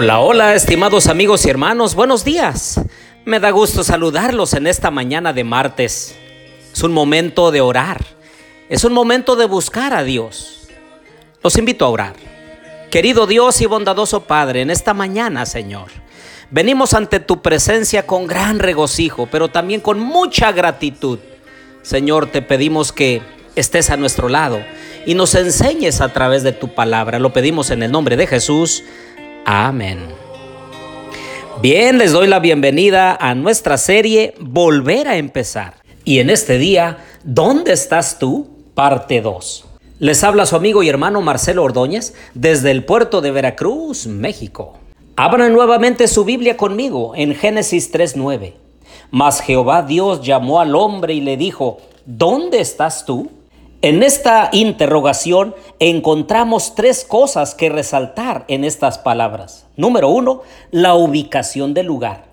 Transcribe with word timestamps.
Hola, 0.00 0.20
hola, 0.20 0.54
estimados 0.54 1.08
amigos 1.08 1.44
y 1.44 1.50
hermanos, 1.50 1.96
buenos 1.96 2.22
días. 2.22 2.80
Me 3.24 3.40
da 3.40 3.50
gusto 3.50 3.82
saludarlos 3.82 4.54
en 4.54 4.68
esta 4.68 4.92
mañana 4.92 5.32
de 5.32 5.42
martes. 5.42 6.14
Es 6.72 6.84
un 6.84 6.92
momento 6.92 7.50
de 7.50 7.60
orar, 7.60 8.06
es 8.68 8.84
un 8.84 8.92
momento 8.92 9.34
de 9.34 9.46
buscar 9.46 9.92
a 9.92 10.04
Dios. 10.04 10.68
Los 11.42 11.58
invito 11.58 11.84
a 11.84 11.88
orar. 11.88 12.14
Querido 12.92 13.26
Dios 13.26 13.60
y 13.60 13.66
bondadoso 13.66 14.20
Padre, 14.20 14.60
en 14.60 14.70
esta 14.70 14.94
mañana, 14.94 15.46
Señor, 15.46 15.88
venimos 16.52 16.94
ante 16.94 17.18
tu 17.18 17.42
presencia 17.42 18.06
con 18.06 18.28
gran 18.28 18.60
regocijo, 18.60 19.26
pero 19.28 19.48
también 19.48 19.80
con 19.80 19.98
mucha 19.98 20.52
gratitud. 20.52 21.18
Señor, 21.82 22.28
te 22.28 22.40
pedimos 22.40 22.92
que 22.92 23.20
estés 23.56 23.90
a 23.90 23.96
nuestro 23.96 24.28
lado 24.28 24.60
y 25.06 25.14
nos 25.14 25.34
enseñes 25.34 26.00
a 26.00 26.12
través 26.12 26.44
de 26.44 26.52
tu 26.52 26.72
palabra. 26.72 27.18
Lo 27.18 27.32
pedimos 27.32 27.70
en 27.70 27.82
el 27.82 27.90
nombre 27.90 28.16
de 28.16 28.28
Jesús. 28.28 28.84
Amén. 29.50 30.00
Bien, 31.62 31.96
les 31.96 32.12
doy 32.12 32.26
la 32.26 32.38
bienvenida 32.38 33.16
a 33.18 33.34
nuestra 33.34 33.78
serie 33.78 34.34
Volver 34.38 35.08
a 35.08 35.16
empezar. 35.16 35.72
Y 36.04 36.18
en 36.18 36.28
este 36.28 36.58
día, 36.58 36.98
¿dónde 37.24 37.72
estás 37.72 38.18
tú? 38.18 38.46
Parte 38.74 39.22
2. 39.22 39.64
Les 40.00 40.22
habla 40.22 40.44
su 40.44 40.54
amigo 40.54 40.82
y 40.82 40.90
hermano 40.90 41.22
Marcelo 41.22 41.64
Ordóñez 41.64 42.12
desde 42.34 42.72
el 42.72 42.84
puerto 42.84 43.22
de 43.22 43.30
Veracruz, 43.30 44.06
México. 44.06 44.74
Abran 45.16 45.54
nuevamente 45.54 46.08
su 46.08 46.26
Biblia 46.26 46.58
conmigo 46.58 47.14
en 47.16 47.34
Génesis 47.34 47.90
3.9. 47.90 48.52
Mas 49.10 49.40
Jehová 49.40 49.80
Dios 49.80 50.20
llamó 50.20 50.60
al 50.60 50.74
hombre 50.74 51.14
y 51.14 51.22
le 51.22 51.38
dijo, 51.38 51.78
¿dónde 52.04 52.60
estás 52.60 53.06
tú? 53.06 53.30
En 53.80 54.02
esta 54.02 54.48
interrogación 54.50 55.54
encontramos 55.78 56.74
tres 56.74 57.04
cosas 57.04 57.54
que 57.54 57.68
resaltar 57.68 58.44
en 58.48 58.64
estas 58.64 58.98
palabras. 58.98 59.66
Número 59.76 60.08
uno, 60.08 60.42
la 60.72 60.96
ubicación 60.96 61.74
del 61.74 61.86
lugar. 61.86 62.24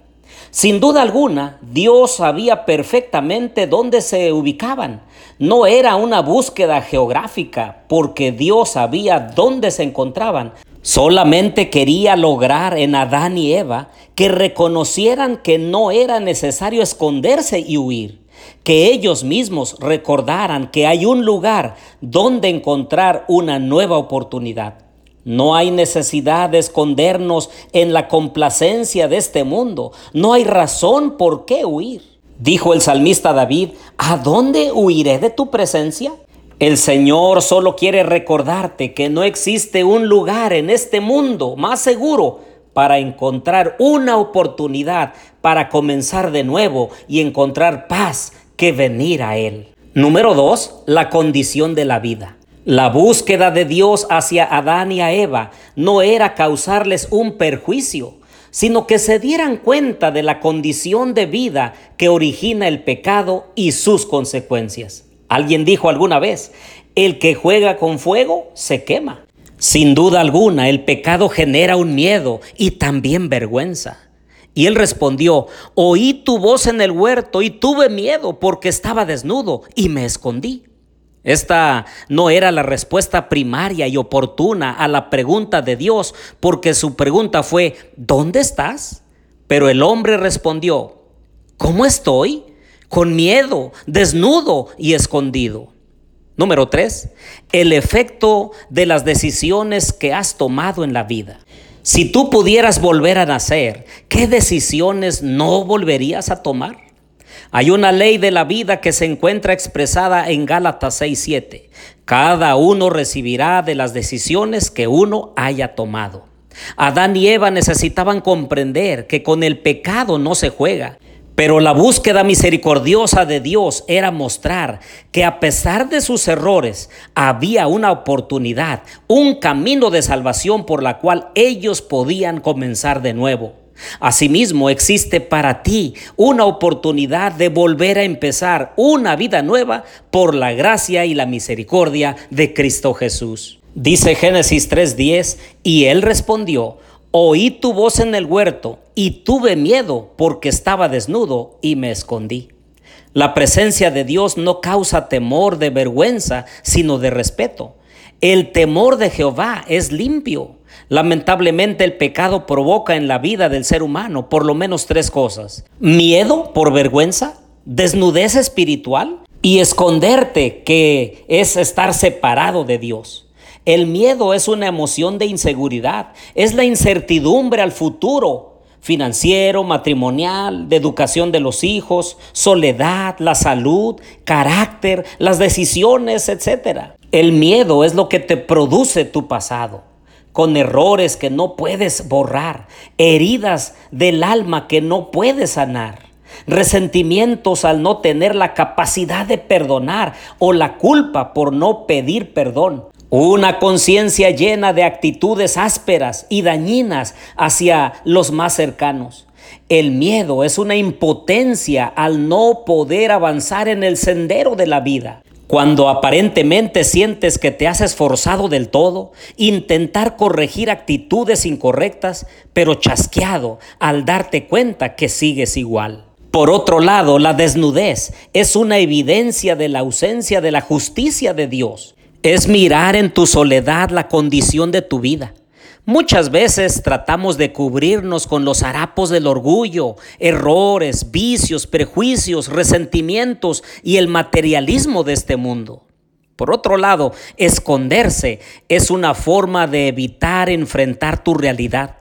Sin 0.50 0.80
duda 0.80 1.04
alguna, 1.04 1.60
Dios 1.62 2.16
sabía 2.16 2.66
perfectamente 2.66 3.68
dónde 3.68 4.02
se 4.02 4.34
ubicaban. 4.34 5.04
No 5.38 5.68
era 5.68 5.96
una 5.98 6.24
búsqueda 6.24 6.82
geográfica, 6.82 7.84
porque 7.88 8.32
Dios 8.32 8.70
sabía 8.70 9.20
dónde 9.20 9.70
se 9.70 9.84
encontraban. 9.84 10.52
Solamente 10.82 11.70
quería 11.70 12.16
lograr 12.16 12.76
en 12.76 12.96
Adán 12.96 13.38
y 13.38 13.54
Eva 13.54 13.90
que 14.16 14.30
reconocieran 14.30 15.38
que 15.38 15.60
no 15.60 15.92
era 15.92 16.20
necesario 16.20 16.82
esconderse 16.82 17.60
y 17.60 17.78
huir 17.78 18.25
que 18.64 18.88
ellos 18.88 19.24
mismos 19.24 19.78
recordaran 19.80 20.72
que 20.72 20.88
hay 20.88 21.06
un 21.06 21.26
lugar 21.26 21.76
donde 22.02 22.50
encontrar 22.50 23.26
una 23.28 23.60
nueva 23.60 23.98
oportunidad. 23.98 24.86
No 25.24 25.56
hay 25.56 25.72
necesidad 25.72 26.50
de 26.50 26.60
escondernos 26.60 27.50
en 27.74 27.94
la 27.94 28.08
complacencia 28.08 29.08
de 29.08 29.18
este 29.18 29.44
mundo. 29.44 29.92
No 30.14 30.34
hay 30.34 30.44
razón 30.44 31.18
por 31.18 31.46
qué 31.46 31.66
huir. 31.66 32.04
Dijo 32.38 32.74
el 32.74 32.82
salmista 32.82 33.34
David, 33.34 33.70
¿a 33.98 34.18
dónde 34.18 34.72
huiré 34.72 35.18
de 35.18 35.30
tu 35.30 35.50
presencia? 35.50 36.14
El 36.60 36.78
Señor 36.78 37.42
solo 37.42 37.76
quiere 37.76 38.04
recordarte 38.04 38.94
que 38.94 39.10
no 39.10 39.24
existe 39.24 39.84
un 39.84 40.08
lugar 40.08 40.54
en 40.54 40.70
este 40.70 41.02
mundo 41.02 41.56
más 41.56 41.82
seguro 41.82 42.40
para 42.76 43.00
encontrar 43.00 43.78
una 43.80 44.18
oportunidad 44.18 45.14
para 45.40 45.70
comenzar 45.70 46.32
de 46.32 46.44
nuevo 46.44 46.90
y 47.08 47.22
encontrar 47.22 47.88
paz 47.88 48.34
que 48.58 48.74
venir 48.74 49.24
a 49.24 49.38
Él. 49.38 49.70
Número 49.94 50.34
dos, 50.34 50.84
la 50.86 51.10
condición 51.10 51.74
de 51.74 51.86
la 51.86 52.00
vida. 52.00 52.36
La 52.66 52.90
búsqueda 52.90 53.50
de 53.50 53.64
Dios 53.64 54.08
hacia 54.10 54.44
Adán 54.44 54.92
y 54.92 55.00
a 55.00 55.14
Eva 55.14 55.52
no 55.78 56.02
era 56.02 56.36
causarles 56.36 57.08
un 57.12 57.38
perjuicio, 57.38 58.16
sino 58.52 58.88
que 58.88 59.00
se 59.00 59.20
dieran 59.20 59.56
cuenta 59.56 60.12
de 60.12 60.24
la 60.24 60.42
condición 60.42 61.14
de 61.14 61.28
vida 61.28 61.76
que 61.96 62.10
origina 62.10 62.68
el 62.68 62.84
pecado 62.84 63.46
y 63.56 63.72
sus 63.72 64.06
consecuencias. 64.06 65.06
Alguien 65.30 65.64
dijo 65.64 65.88
alguna 65.88 66.20
vez, 66.20 66.52
el 66.96 67.20
que 67.20 67.36
juega 67.36 67.78
con 67.78 68.00
fuego 68.00 68.52
se 68.54 68.84
quema. 68.84 69.25
Sin 69.58 69.96
duda 69.96 70.22
alguna, 70.22 70.70
el 70.70 70.84
pecado 70.84 71.30
genera 71.30 71.78
un 71.78 71.96
miedo 71.96 72.42
y 72.58 72.72
también 72.72 73.30
vergüenza. 73.30 73.98
Y 74.54 74.68
él 74.68 74.76
respondió, 74.76 75.48
oí 75.76 76.14
tu 76.14 76.40
voz 76.40 76.68
en 76.68 76.82
el 76.82 76.92
huerto 76.92 77.42
y 77.42 77.50
tuve 77.50 77.90
miedo 77.90 78.40
porque 78.40 78.70
estaba 78.70 79.06
desnudo 79.06 79.64
y 79.76 79.90
me 79.90 80.06
escondí. 80.06 80.64
Esta 81.26 81.86
no 82.08 82.30
era 82.30 82.52
la 82.52 82.64
respuesta 82.64 83.30
primaria 83.30 83.88
y 83.88 83.98
oportuna 83.98 84.72
a 84.72 84.88
la 84.88 85.10
pregunta 85.10 85.62
de 85.62 85.76
Dios, 85.76 86.14
porque 86.40 86.74
su 86.74 86.96
pregunta 86.96 87.44
fue, 87.44 87.76
¿dónde 87.98 88.40
estás? 88.40 89.04
Pero 89.48 89.68
el 89.68 89.82
hombre 89.82 90.18
respondió, 90.18 91.02
¿cómo 91.58 91.86
estoy? 91.86 92.44
Con 92.90 93.16
miedo, 93.16 93.72
desnudo 93.88 94.68
y 94.78 94.94
escondido. 94.94 95.75
Número 96.38 96.68
tres, 96.68 97.10
el 97.54 97.72
efecto 97.72 98.52
de 98.70 98.86
las 98.86 99.06
decisiones 99.06 99.94
que 99.94 100.14
has 100.14 100.38
tomado 100.38 100.84
en 100.84 100.92
la 100.92 101.04
vida. 101.04 101.40
Si 101.82 102.12
tú 102.12 102.30
pudieras 102.30 102.82
volver 102.82 103.18
a 103.20 103.26
nacer, 103.26 103.86
¿qué 104.10 104.28
decisiones 104.28 105.22
no 105.22 105.64
volverías 105.64 106.30
a 106.30 106.42
tomar? 106.42 106.78
Hay 107.52 107.70
una 107.70 107.92
ley 107.92 108.18
de 108.18 108.32
la 108.32 108.44
vida 108.44 108.82
que 108.82 108.92
se 108.92 109.06
encuentra 109.06 109.54
expresada 109.54 110.30
en 110.30 110.46
Gálatas 110.46 111.00
6:7. 111.00 111.70
Cada 112.04 112.56
uno 112.56 112.90
recibirá 112.90 113.62
de 113.62 113.76
las 113.76 113.94
decisiones 113.94 114.72
que 114.72 114.88
uno 114.88 115.32
haya 115.38 115.76
tomado. 115.76 116.26
Adán 116.76 117.16
y 117.16 117.28
Eva 117.28 117.52
necesitaban 117.52 118.20
comprender 118.20 119.08
que 119.08 119.24
con 119.24 119.44
el 119.44 119.60
pecado 119.60 120.18
no 120.18 120.36
se 120.36 120.50
juega, 120.50 120.98
pero 121.36 121.60
la 121.60 121.74
búsqueda 121.74 122.24
misericordiosa 122.24 123.26
de 123.26 123.42
Dios 123.42 123.84
era 123.88 124.12
mostrar 124.12 124.80
que 125.12 125.24
a 125.24 125.40
pesar 125.40 125.90
de 125.90 126.02
sus 126.02 126.28
errores 126.28 126.90
había 127.14 127.68
una 127.68 127.92
oportunidad, 127.92 128.84
un 129.08 129.36
camino 129.36 129.90
de 129.90 130.02
salvación 130.02 130.66
por 130.66 130.82
la 130.82 131.00
cual 131.00 131.30
ellos 131.36 131.82
podían 131.82 132.40
comenzar 132.40 133.02
de 133.02 133.14
nuevo. 133.14 133.54
Asimismo, 134.00 134.70
existe 134.70 135.20
para 135.20 135.62
ti 135.62 135.96
una 136.16 136.46
oportunidad 136.46 137.34
de 137.34 137.50
volver 137.50 137.98
a 137.98 138.04
empezar 138.04 138.74
una 138.78 139.18
vida 139.18 139.42
nueva 139.42 139.84
por 140.12 140.34
la 140.34 140.54
gracia 140.54 141.06
y 141.06 141.14
la 141.14 141.26
misericordia 141.26 142.16
de 142.30 142.54
Cristo 142.54 142.94
Jesús. 142.94 143.60
Dice 143.74 144.16
Génesis 144.16 144.70
3:10, 144.70 145.38
y 145.62 145.86
él 145.86 146.02
respondió, 146.02 146.78
Oí 147.18 147.50
tu 147.50 147.72
voz 147.72 148.02
en 148.02 148.14
el 148.14 148.26
huerto 148.26 148.80
y 148.94 149.24
tuve 149.24 149.56
miedo 149.56 150.12
porque 150.18 150.50
estaba 150.50 150.90
desnudo 150.90 151.60
y 151.62 151.78
me 151.78 151.90
escondí. 151.90 152.50
La 153.14 153.34
presencia 153.34 153.90
de 153.90 154.04
Dios 154.04 154.36
no 154.36 154.60
causa 154.60 155.08
temor 155.08 155.58
de 155.58 155.70
vergüenza, 155.70 156.46
sino 156.62 156.98
de 156.98 157.12
respeto. 157.12 157.78
El 158.20 158.52
temor 158.52 158.98
de 158.98 159.12
Jehová 159.12 159.64
es 159.70 159.94
limpio. 159.94 160.58
Lamentablemente 160.90 161.86
el 161.86 161.94
pecado 161.94 162.46
provoca 162.46 162.98
en 162.98 163.08
la 163.08 163.18
vida 163.18 163.48
del 163.48 163.64
ser 163.64 163.82
humano 163.82 164.28
por 164.28 164.46
lo 164.46 164.54
menos 164.54 164.86
tres 164.86 165.10
cosas. 165.10 165.64
Miedo 165.80 166.52
por 166.52 166.74
vergüenza, 166.74 167.40
desnudez 167.64 168.36
espiritual 168.36 169.22
y 169.42 169.60
esconderte, 169.60 170.64
que 170.64 171.24
es 171.30 171.56
estar 171.56 171.94
separado 171.94 172.66
de 172.66 172.78
Dios. 172.78 173.25
El 173.66 173.88
miedo 173.88 174.36
es 174.36 174.48
una 174.48 174.68
emoción 174.68 175.18
de 175.18 175.26
inseguridad, 175.26 176.14
es 176.36 176.54
la 176.54 176.64
incertidumbre 176.64 177.64
al 177.64 177.72
futuro 177.72 178.62
financiero, 178.80 179.64
matrimonial, 179.64 180.70
de 180.70 180.76
educación 180.76 181.32
de 181.32 181.40
los 181.40 181.64
hijos, 181.64 182.20
soledad, 182.32 183.16
la 183.18 183.34
salud, 183.34 184.00
carácter, 184.24 185.04
las 185.18 185.40
decisiones, 185.40 186.30
etc. 186.30 186.92
El 187.12 187.32
miedo 187.32 187.84
es 187.84 187.96
lo 187.96 188.08
que 188.08 188.20
te 188.20 188.38
produce 188.38 189.04
tu 189.04 189.28
pasado, 189.28 189.82
con 190.32 190.56
errores 190.58 191.18
que 191.18 191.32
no 191.32 191.56
puedes 191.56 192.08
borrar, 192.08 192.68
heridas 193.00 193.74
del 193.90 194.24
alma 194.24 194.68
que 194.68 194.82
no 194.82 195.10
puedes 195.10 195.52
sanar 195.52 196.06
resentimientos 196.48 197.66
al 197.66 197.82
no 197.82 198.00
tener 198.00 198.36
la 198.36 198.54
capacidad 198.54 199.26
de 199.26 199.38
perdonar 199.38 200.14
o 200.38 200.54
la 200.54 200.78
culpa 200.78 201.34
por 201.34 201.54
no 201.54 201.88
pedir 201.88 202.34
perdón, 202.34 202.86
una 203.24 203.60
conciencia 203.60 204.32
llena 204.32 204.74
de 204.74 204.84
actitudes 204.84 205.58
ásperas 205.58 206.26
y 206.30 206.42
dañinas 206.42 207.16
hacia 207.38 207.94
los 208.04 208.32
más 208.32 208.54
cercanos. 208.54 209.26
El 209.70 209.92
miedo 209.92 210.44
es 210.44 210.58
una 210.58 210.76
impotencia 210.76 211.86
al 211.86 212.28
no 212.28 212.64
poder 212.66 213.12
avanzar 213.12 213.68
en 213.68 213.84
el 213.84 213.96
sendero 213.98 214.56
de 214.56 214.68
la 214.68 214.82
vida. 214.82 215.22
Cuando 215.48 215.88
aparentemente 215.88 216.84
sientes 216.84 217.38
que 217.38 217.52
te 217.52 217.68
has 217.68 217.80
esforzado 217.80 218.50
del 218.50 218.70
todo, 218.70 219.12
intentar 219.38 220.18
corregir 220.18 220.70
actitudes 220.70 221.46
incorrectas, 221.46 222.28
pero 222.52 222.74
chasqueado 222.74 223.60
al 223.80 224.04
darte 224.04 224.48
cuenta 224.48 224.96
que 224.96 225.08
sigues 225.08 225.56
igual. 225.56 226.04
Por 226.32 226.50
otro 226.50 226.82
lado, 226.82 227.18
la 227.20 227.34
desnudez 227.34 228.14
es 228.34 228.58
una 228.58 228.80
evidencia 228.80 229.56
de 229.56 229.70
la 229.70 229.80
ausencia 229.80 230.42
de 230.42 230.52
la 230.52 230.60
justicia 230.62 231.34
de 231.34 231.48
Dios 231.48 231.95
es 232.34 232.48
mirar 232.48 232.96
en 232.96 233.14
tu 233.14 233.28
soledad 233.28 233.92
la 233.92 234.08
condición 234.08 234.72
de 234.72 234.82
tu 234.82 235.00
vida. 235.00 235.36
Muchas 235.86 236.32
veces 236.32 236.82
tratamos 236.82 237.38
de 237.38 237.54
cubrirnos 237.54 238.26
con 238.26 238.44
los 238.44 238.64
harapos 238.64 239.12
del 239.12 239.28
orgullo, 239.28 239.98
errores, 240.18 241.12
vicios, 241.12 241.68
prejuicios, 241.68 242.48
resentimientos 242.48 243.64
y 243.84 243.98
el 243.98 244.08
materialismo 244.08 245.04
de 245.04 245.14
este 245.14 245.36
mundo. 245.36 245.86
Por 246.36 246.52
otro 246.52 246.78
lado, 246.78 247.14
esconderse 247.38 248.40
es 248.70 248.90
una 248.90 249.14
forma 249.14 249.68
de 249.68 249.88
evitar 249.88 250.50
enfrentar 250.50 251.24
tu 251.24 251.36
realidad. 251.36 251.98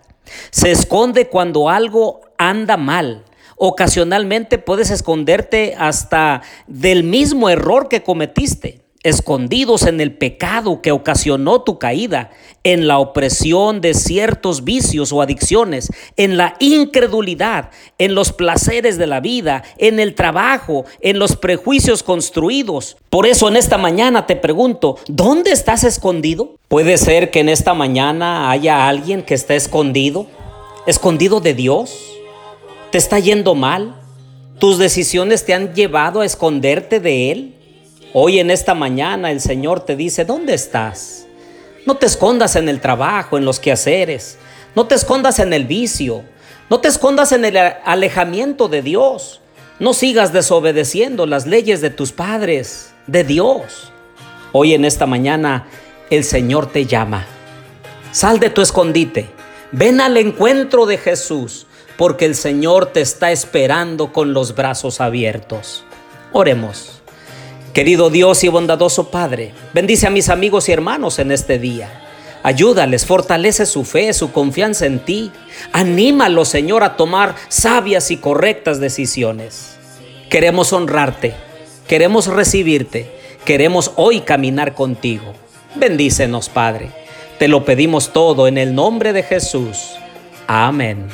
Se 0.51 0.71
esconde 0.71 1.29
cuando 1.29 1.69
algo 1.69 2.23
anda 2.39 2.79
mal. 2.79 3.27
Ocasionalmente 3.57 4.57
puedes 4.57 4.91
esconderte 4.91 5.75
hasta 5.79 6.41
del 6.67 7.05
mismo 7.05 7.51
error 7.51 7.89
que 7.89 8.03
cometiste 8.03 8.84
escondidos 9.05 9.87
en 9.87 10.01
el 10.01 10.17
pecado 10.17 10.83
que 10.83 10.91
ocasionó 10.91 11.63
tu 11.63 11.79
caída, 11.79 12.31
en 12.65 12.89
la 12.89 12.99
opresión 12.99 13.83
de 13.83 13.93
ciertos 13.93 14.65
vicios 14.65 15.13
o 15.13 15.21
adicciones, 15.21 15.93
en 16.17 16.39
la 16.39 16.57
incredulidad, 16.59 17.71
en 17.99 18.15
los 18.15 18.33
placeres 18.33 18.97
de 18.97 19.07
la 19.07 19.21
vida, 19.21 19.63
en 19.77 20.01
el 20.01 20.15
trabajo, 20.15 20.87
en 21.01 21.19
los 21.19 21.37
prejuicios 21.37 22.03
construidos. 22.03 22.97
Por 23.11 23.27
eso 23.27 23.47
en 23.49 23.57
esta 23.57 23.77
mañana 23.77 24.27
te 24.27 24.37
pregunto, 24.37 24.97
¿dónde 25.07 25.53
estás 25.53 25.85
escondido? 25.85 26.57
Puede 26.69 26.97
ser 26.97 27.31
que 27.31 27.41
en 27.41 27.51
esta 27.51 27.75
mañana 27.75 28.51
haya 28.51 28.89
alguien 28.89 29.23
que 29.23 29.35
esté 29.35 29.55
escondido, 29.55 30.27
escondido 30.87 31.41
de 31.41 31.53
Dios. 31.53 31.95
¿Te 32.91 32.97
está 32.97 33.19
yendo 33.19 33.55
mal? 33.55 34.01
¿Tus 34.59 34.79
decisiones 34.79 35.45
te 35.45 35.53
han 35.53 35.75
llevado 35.75 36.23
a 36.23 36.25
esconderte 36.25 37.01
de 37.01 37.31
Él? 37.31 37.55
Hoy 38.17 38.39
en 38.39 38.53
esta 38.53 38.75
mañana 38.75 39.33
el 39.33 39.41
Señor 39.41 39.81
te 39.81 39.97
dice, 39.97 40.25
¿dónde 40.25 40.55
estás? 40.55 41.27
No 41.85 41.97
te 41.97 42.07
escondas 42.07 42.55
en 42.55 42.69
el 42.69 42.81
trabajo, 42.81 43.39
en 43.39 43.45
los 43.45 43.59
quehaceres. 43.59 44.39
No 44.77 44.87
te 44.87 44.95
escondas 44.95 45.41
en 45.41 45.53
el 45.53 45.65
vicio. 45.65 46.23
No 46.71 46.79
te 46.79 46.87
escondas 46.87 47.33
en 47.33 47.45
el 47.45 47.57
alejamiento 47.57 48.69
de 48.69 48.83
Dios. 48.83 49.41
No 49.81 49.95
sigas 49.95 50.33
desobedeciendo 50.33 51.27
las 51.27 51.49
leyes 51.49 51.81
de 51.81 51.91
tus 51.91 52.13
padres, 52.13 52.95
de 53.09 53.25
Dios. 53.25 53.91
Hoy 54.53 54.75
en 54.75 54.85
esta 54.85 55.07
mañana 55.07 55.67
el 56.09 56.23
Señor 56.23 56.71
te 56.71 56.87
llama. 56.87 57.27
Sal 58.13 58.39
de 58.39 58.51
tu 58.51 58.63
escondite. 58.63 59.27
Ven 59.73 60.01
al 60.01 60.19
encuentro 60.19 60.87
de 60.87 60.99
Jesús, 60.99 61.67
porque 61.97 62.27
el 62.27 62.37
Señor 62.37 62.87
te 62.87 63.01
está 63.01 63.33
esperando 63.33 64.13
con 64.13 64.33
los 64.35 64.55
brazos 64.55 65.01
abiertos. 65.01 65.83
Oremos. 66.33 67.04
Querido 67.75 68.09
Dios 68.09 68.45
y 68.45 68.49
bondadoso 68.49 69.11
Padre, 69.11 69.53
bendice 69.73 70.07
a 70.07 70.11
mis 70.11 70.29
amigos 70.29 70.69
y 70.69 70.73
hermanos 70.73 71.19
en 71.19 71.33
este 71.33 71.59
día. 71.59 71.91
Ayúdales, 72.45 73.05
fortalece 73.05 73.67
su 73.67 73.85
fe, 73.85 74.13
su 74.13 74.31
confianza 74.31 74.87
en 74.87 75.01
ti. 75.01 75.33
Anímalos, 75.73 76.47
Señor, 76.47 76.85
a 76.85 76.97
tomar 76.97 77.35
sabias 77.49 78.13
y 78.13 78.19
correctas 78.19 78.79
decisiones. 78.79 79.77
Queremos 80.31 80.73
honrarte, 80.73 81.35
queremos 81.89 82.29
recibirte, 82.29 83.11
queremos 83.45 83.91
hoy 83.97 84.21
caminar 84.21 84.75
contigo. 84.75 85.33
Bendícenos, 85.75 86.49
Padre. 86.51 86.93
Te 87.41 87.49
lo 87.49 87.65
pedimos 87.65 88.13
todo 88.13 88.47
en 88.47 88.57
el 88.57 88.77
nombre 88.77 89.13
de 89.13 89.25
Jesús. 89.25 89.97
Amén. 90.47 91.09